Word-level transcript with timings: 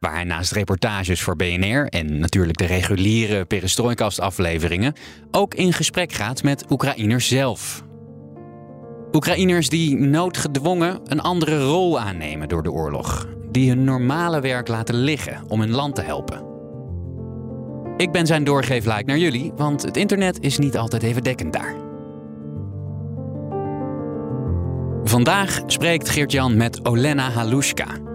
waar 0.00 0.14
hij 0.14 0.24
naast 0.24 0.52
reportages 0.52 1.22
voor 1.22 1.36
BNR 1.36 1.86
en 1.86 2.18
natuurlijk 2.18 2.58
de 2.58 2.66
reguliere 2.66 3.44
Perestroikast-afleveringen 3.44 4.94
ook 5.30 5.54
in 5.54 5.72
gesprek 5.72 6.12
gaat 6.12 6.42
met 6.42 6.64
Oekraïners 6.70 7.28
zelf. 7.28 7.84
Oekraïners 9.12 9.68
die 9.68 9.96
noodgedwongen 9.96 11.00
een 11.04 11.20
andere 11.20 11.62
rol 11.62 12.00
aannemen 12.00 12.48
door 12.48 12.62
de 12.62 12.72
oorlog, 12.72 13.26
die 13.50 13.68
hun 13.68 13.84
normale 13.84 14.40
werk 14.40 14.68
laten 14.68 14.94
liggen 14.94 15.44
om 15.48 15.60
hun 15.60 15.70
land 15.70 15.94
te 15.94 16.02
helpen. 16.02 16.48
Ik 17.96 18.12
ben 18.12 18.26
zijn 18.26 18.44
doorgeefluik 18.44 19.06
naar 19.06 19.18
jullie, 19.18 19.52
want 19.56 19.82
het 19.82 19.96
internet 19.96 20.40
is 20.40 20.58
niet 20.58 20.76
altijd 20.76 21.02
even 21.02 21.22
dekkend 21.22 21.52
daar. 21.52 21.74
Vandaag 25.04 25.60
spreekt 25.66 26.08
Geert-Jan 26.08 26.56
met 26.56 26.84
Olena 26.84 27.30
Halushka, 27.30 28.09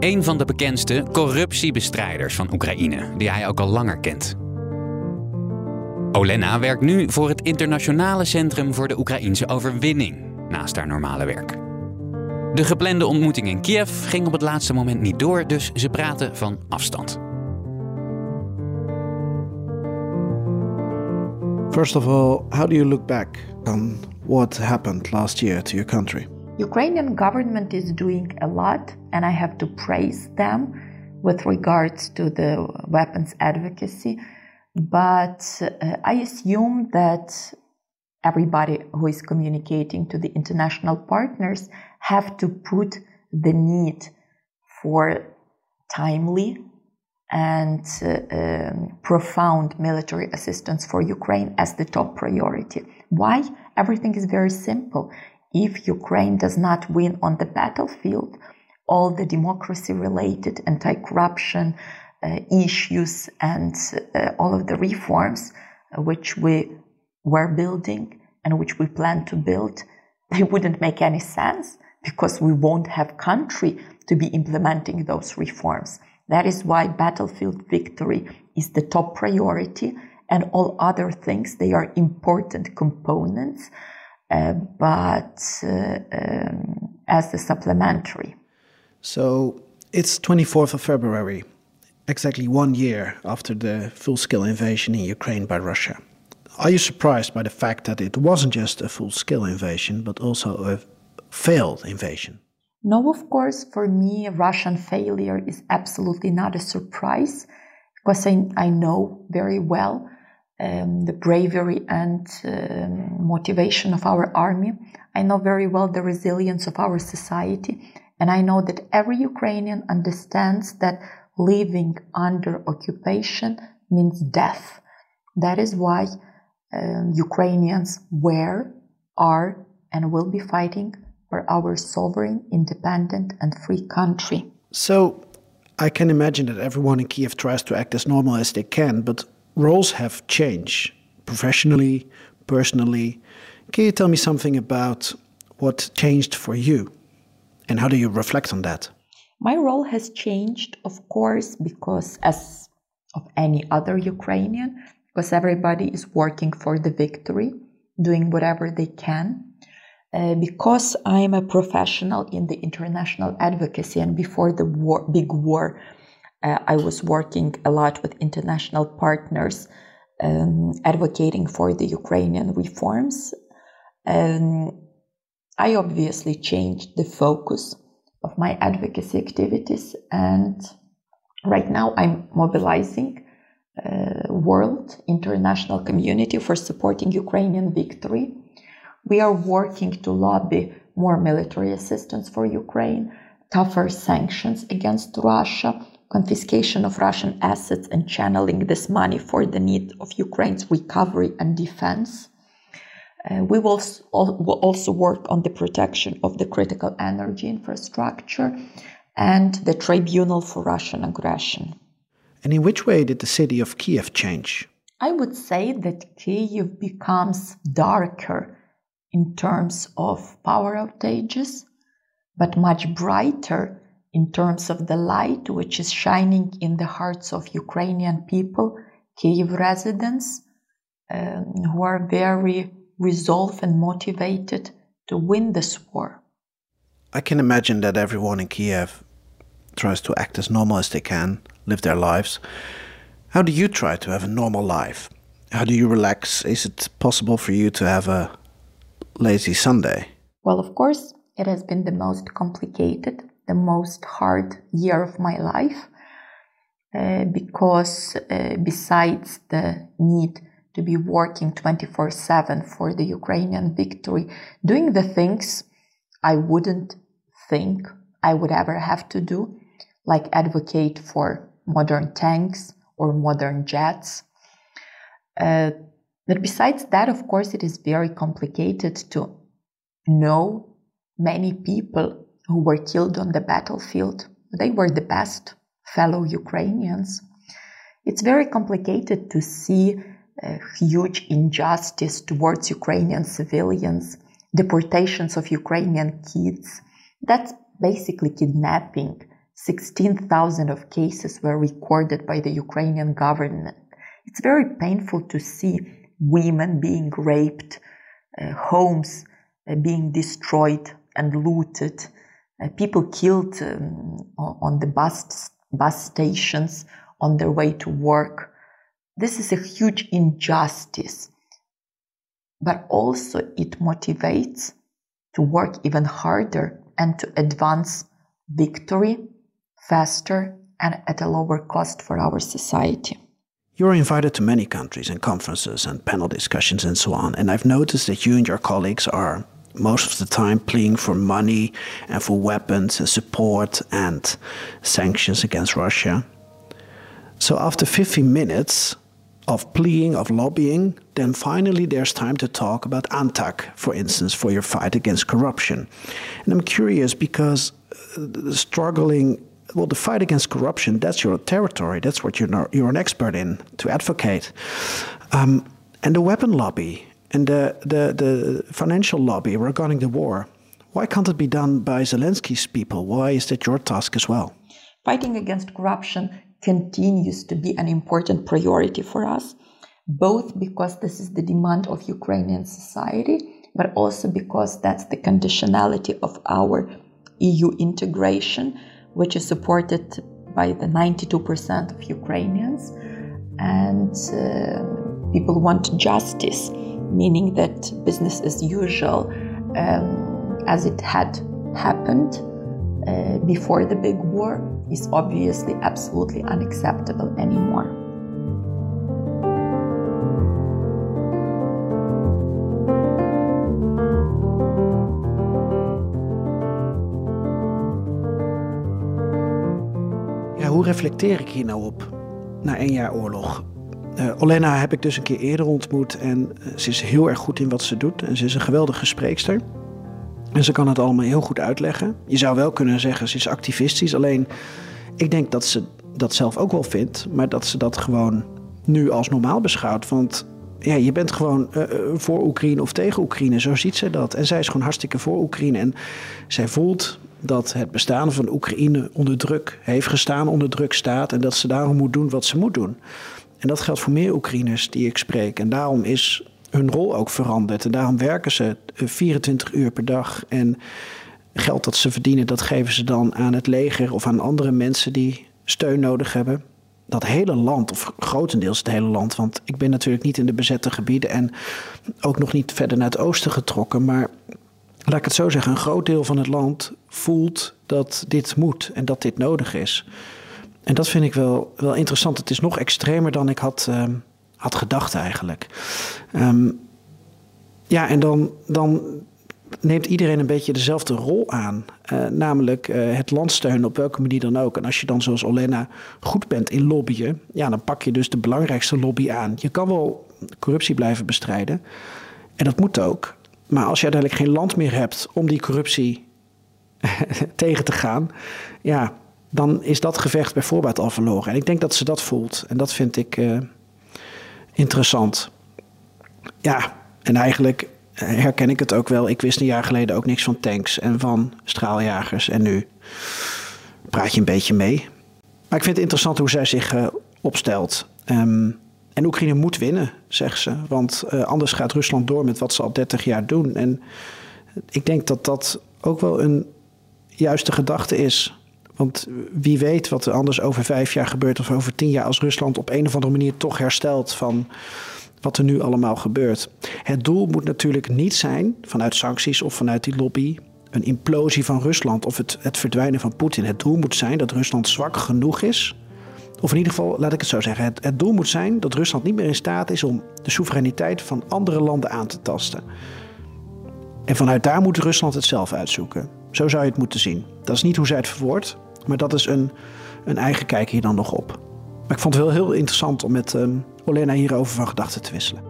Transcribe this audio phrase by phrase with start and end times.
[0.00, 4.36] een van de bekendste corruptiebestrijders van Oekraïne, die hij ook al langer kent.
[6.12, 10.16] Olena werkt nu voor het Internationale Centrum voor de Oekraïnse Overwinning,
[10.48, 11.50] naast haar normale werk.
[12.54, 16.36] De geplande ontmoeting in Kiev ging op het laatste moment niet door, dus ze praten
[16.36, 17.18] van afstand.
[21.70, 23.28] First of all, how do you look back
[23.64, 26.39] on what happened last year to your country?
[26.68, 30.60] Ukrainian government is doing a lot, and I have to praise them
[31.22, 32.50] with regards to the
[32.86, 34.18] weapons advocacy.
[34.74, 37.26] But uh, I assume that
[38.22, 42.90] everybody who is communicating to the international partners have to put
[43.32, 44.08] the need
[44.82, 45.34] for
[45.90, 46.58] timely
[47.32, 52.82] and uh, um, profound military assistance for Ukraine as the top priority.
[53.08, 53.36] Why?
[53.78, 55.10] Everything is very simple
[55.52, 58.36] if Ukraine does not win on the battlefield,
[58.86, 61.74] all the democracy related anti corruption
[62.22, 63.74] uh, issues and
[64.14, 65.52] uh, all of the reforms
[65.96, 66.70] uh, which we
[67.24, 69.82] were building and which we plan to build,
[70.30, 75.98] they wouldn't make any sense because we won't have country to be implementing those reforms.
[76.28, 79.94] That is why battlefield victory is the top priority
[80.30, 83.70] and all other things, they are important components
[84.30, 88.36] but uh, um, as the supplementary.
[89.00, 91.44] So it's 24th of February,
[92.08, 96.00] exactly one year after the full scale invasion in Ukraine by Russia.
[96.58, 100.20] Are you surprised by the fact that it wasn't just a full scale invasion, but
[100.20, 100.80] also a
[101.30, 102.40] failed invasion?
[102.82, 107.46] No, of course, for me, Russian failure is absolutely not a surprise
[107.96, 110.09] because I, I know very well
[110.60, 114.72] um, the bravery and um, motivation of our army.
[115.14, 117.92] I know very well the resilience of our society.
[118.20, 121.00] And I know that every Ukrainian understands that
[121.38, 123.58] living under occupation
[123.90, 124.80] means death.
[125.36, 126.06] That is why
[126.72, 128.72] um, Ukrainians were,
[129.16, 130.94] are, and will be fighting
[131.28, 134.44] for our sovereign, independent, and free country.
[134.72, 135.24] So
[135.78, 139.00] I can imagine that everyone in Kiev tries to act as normal as they can,
[139.00, 139.24] but
[139.60, 140.92] roles have changed
[141.26, 142.08] professionally,
[142.46, 143.20] personally.
[143.72, 145.12] Can you tell me something about
[145.58, 146.90] what changed for you
[147.68, 148.88] and how do you reflect on that?
[149.40, 152.68] My role has changed, of course, because as
[153.14, 157.52] of any other Ukrainian, because everybody is working for the victory,
[158.00, 159.44] doing whatever they can.
[160.12, 165.80] Uh, because I'm a professional in the international advocacy, and before the war, big war
[166.42, 169.68] uh, I was working a lot with international partners
[170.22, 173.34] um, advocating for the Ukrainian reforms.
[174.06, 174.80] Um,
[175.58, 177.74] I obviously changed the focus
[178.22, 180.60] of my advocacy activities, and
[181.44, 183.26] right now I'm mobilizing
[183.84, 188.34] uh, world international community for supporting Ukrainian victory.
[189.04, 193.12] We are working to lobby more military assistance for Ukraine,
[193.52, 199.92] tougher sanctions against Russia, confiscation of Russian assets and channeling this money for the need
[200.00, 202.28] of Ukraine's recovery and defense.
[203.30, 203.80] Uh, we will,
[204.12, 208.58] will also work on the protection of the critical energy infrastructure
[209.16, 211.74] and the tribunal for Russian aggression.
[212.42, 214.68] And in which way did the city of Kiev change?
[215.00, 218.56] I would say that Kiev becomes darker
[219.12, 221.64] in terms of power outages,
[222.36, 223.79] but much brighter
[224.12, 228.76] in terms of the light which is shining in the hearts of Ukrainian people,
[229.16, 230.42] Kiev residents,
[231.10, 234.70] um, who are very resolved and motivated
[235.08, 236.22] to win this war.
[237.12, 239.02] I can imagine that everyone in Kiev
[239.76, 242.38] tries to act as normal as they can, live their lives.
[243.28, 245.08] How do you try to have a normal life?
[245.52, 246.44] How do you relax?
[246.44, 248.30] Is it possible for you to have a
[249.18, 250.08] lazy Sunday?
[250.44, 255.36] Well, of course, it has been the most complicated, the most hard year of my
[255.54, 255.80] life
[256.96, 260.40] uh, because uh, besides the need
[260.74, 264.24] to be working 24 7 for the Ukrainian victory,
[264.64, 265.64] doing the things
[266.22, 266.94] I wouldn't
[267.48, 267.88] think
[268.22, 269.40] I would ever have to do,
[270.06, 271.26] like advocate for
[271.66, 274.22] modern tanks or modern jets.
[275.40, 275.70] Uh,
[276.28, 279.20] but besides that, of course, it is very complicated to
[280.06, 280.76] know
[281.18, 284.18] many people who were killed on the battlefield.
[284.60, 285.54] They were the best
[285.94, 287.22] fellow Ukrainians.
[288.08, 289.84] It's very complicated to see
[290.78, 294.16] huge injustice towards Ukrainian civilians,
[294.54, 296.80] deportations of Ukrainian kids.
[297.22, 299.22] That's basically kidnapping.
[299.54, 303.76] 16,000 of cases were recorded by the Ukrainian government.
[304.26, 305.80] It's very painful to see
[306.18, 307.78] women being raped,
[308.40, 309.24] uh, homes
[309.70, 312.06] uh, being destroyed and looted,
[312.68, 316.84] people killed um, on the bus, bus stations
[317.20, 318.52] on their way to work.
[319.16, 321.30] This is a huge injustice,
[322.60, 324.72] but also it motivates
[325.34, 328.04] to work even harder and to advance
[328.48, 329.18] victory
[329.88, 333.18] faster and at a lower cost for our society.
[333.76, 337.34] You're invited to many countries and conferences and panel discussions and so on.
[337.36, 341.14] And I've noticed that you and your colleagues are most of the time pleading for
[341.14, 341.72] money
[342.08, 344.36] and for weapons and support and
[344.82, 346.24] sanctions against Russia.
[347.38, 348.96] So after 15 minutes
[349.48, 354.50] of pleading, of lobbying, then finally there's time to talk about ANTAC, for instance, for
[354.50, 355.88] your fight against corruption.
[356.44, 357.72] And I'm curious because
[358.16, 359.44] uh, struggling
[359.74, 362.00] well, the fight against corruption, that's your territory.
[362.00, 364.52] That's what you're, not, you're an expert in, to advocate.
[365.32, 365.64] Um,
[366.02, 370.48] and the weapon lobby and the, the, the financial lobby regarding the war,
[370.92, 373.06] why can't it be done by Zelensky's people?
[373.06, 374.54] Why is that your task as well?
[375.04, 376.30] Fighting against corruption
[376.62, 379.54] continues to be an important priority for us,
[380.08, 383.38] both because this is the demand of Ukrainian society,
[383.74, 386.90] but also because that's the conditionality of our
[387.38, 388.78] EU integration
[389.14, 390.22] which is supported
[390.54, 392.90] by the 92% of Ukrainians.
[393.58, 396.70] And uh, people want justice,
[397.10, 399.30] meaning that business as usual,
[399.76, 401.40] um, as it had
[401.76, 402.40] happened
[403.06, 404.60] uh, before the big war,
[404.90, 408.00] is obviously absolutely unacceptable anymore.
[420.80, 422.08] hoe reflecteer ik hier nou op
[422.62, 423.69] na één jaar oorlog?
[424.20, 427.38] Uh, Olena heb ik dus een keer eerder ontmoet en eh, ze is heel erg
[427.38, 428.22] goed in wat ze doet.
[428.22, 429.60] En ze is een geweldige spreekster.
[430.52, 432.16] En ze kan het allemaal heel goed uitleggen.
[432.26, 434.14] Je zou wel kunnen zeggen, ze is activistisch.
[434.14, 434.46] Alleen,
[435.16, 435.82] ik denk dat ze
[436.16, 438.44] dat zelf ook wel vindt, maar dat ze dat gewoon
[438.84, 440.08] nu als normaal beschouwt.
[440.08, 440.46] Want
[440.78, 441.84] ja, je bent gewoon uh,
[442.14, 443.60] voor Oekraïne of tegen Oekraïne.
[443.60, 444.34] Zo ziet ze dat.
[444.34, 445.78] En zij is gewoon hartstikke voor Oekraïne.
[445.78, 445.94] En
[446.48, 451.32] zij voelt dat het bestaan van Oekraïne onder druk heeft gestaan, onder druk staat.
[451.32, 452.96] En dat ze daarom moet doen wat ze moet doen.
[453.60, 455.58] En dat geldt voor meer Oekraïners die ik spreek.
[455.58, 457.84] En daarom is hun rol ook veranderd.
[457.84, 460.44] En daarom werken ze 24 uur per dag.
[460.48, 460.78] En
[461.54, 465.12] geld dat ze verdienen, dat geven ze dan aan het leger of aan andere mensen
[465.12, 466.64] die steun nodig hebben.
[467.06, 470.52] Dat hele land, of grotendeels het hele land, want ik ben natuurlijk niet in de
[470.52, 471.50] bezette gebieden en
[472.20, 474.04] ook nog niet verder naar het oosten getrokken.
[474.04, 474.28] Maar
[474.98, 478.90] laat ik het zo zeggen, een groot deel van het land voelt dat dit moet
[478.94, 480.06] en dat dit nodig is.
[480.84, 482.38] En dat vind ik wel, wel interessant.
[482.38, 484.12] Het is nog extremer dan ik had, ehm,
[484.56, 485.66] had gedacht eigenlijk.
[486.36, 486.80] Um,
[487.86, 489.02] ja, en dan, dan
[489.80, 491.84] neemt iedereen een beetje dezelfde rol aan.
[492.12, 494.76] Uh, namelijk uh, het land steunen op welke manier dan ook.
[494.76, 495.88] En als je dan zoals Olena
[496.20, 497.40] goed bent in lobbyen...
[497.52, 499.52] ja, dan pak je dus de belangrijkste lobby aan.
[499.56, 500.26] Je kan wel
[500.58, 501.82] corruptie blijven bestrijden.
[502.56, 503.36] En dat moet ook.
[503.66, 506.26] Maar als je uiteindelijk geen land meer hebt om die corruptie
[507.54, 508.30] tegen te gaan,
[508.80, 509.12] ja,
[509.50, 511.50] dan is dat gevecht bijvoorbeeld al verloren.
[511.50, 512.64] En ik denk dat ze dat voelt.
[512.68, 513.58] En dat vind ik uh,
[514.72, 515.50] interessant.
[516.60, 519.28] Ja, en eigenlijk herken ik het ook wel.
[519.28, 522.48] Ik wist een jaar geleden ook niks van tanks en van straaljagers.
[522.48, 522.86] En nu
[524.10, 525.08] praat je een beetje mee.
[525.68, 527.06] Maar ik vind het interessant hoe zij zich uh,
[527.40, 528.08] opstelt.
[528.26, 528.78] Um,
[529.12, 530.74] en Oekraïne moet winnen, zegt ze.
[530.88, 533.74] Want uh, anders gaat Rusland door met wat ze al 30 jaar doen.
[533.74, 534.02] En
[534.90, 536.66] ik denk dat dat ook wel een
[537.28, 538.59] juiste gedachte is.
[539.00, 542.40] Want wie weet wat er anders over vijf jaar gebeurt of over tien jaar als
[542.40, 544.66] Rusland op een of andere manier toch herstelt van
[545.40, 546.70] wat er nu allemaal gebeurt.
[547.02, 550.56] Het doel moet natuurlijk niet zijn vanuit sancties of vanuit die lobby
[550.90, 553.64] een implosie van Rusland of het, het verdwijnen van Poetin.
[553.64, 555.96] Het doel moet zijn dat Rusland zwak genoeg is.
[556.60, 557.84] Of in ieder geval, laat ik het zo zeggen.
[557.84, 561.22] Het, het doel moet zijn dat Rusland niet meer in staat is om de soevereiniteit
[561.22, 562.82] van andere landen aan te tasten.
[564.24, 566.28] En vanuit daar moet Rusland het zelf uitzoeken.
[566.50, 567.44] Zo zou je het moeten zien.
[567.64, 568.76] Dat is niet hoe zij het verwoordt,
[569.06, 569.70] maar dat is een,
[570.24, 571.58] een eigen kijk hier dan nog op.
[572.02, 575.32] Maar ik vond het wel heel interessant om met um, Olena hierover van gedachten te
[575.32, 575.69] wisselen.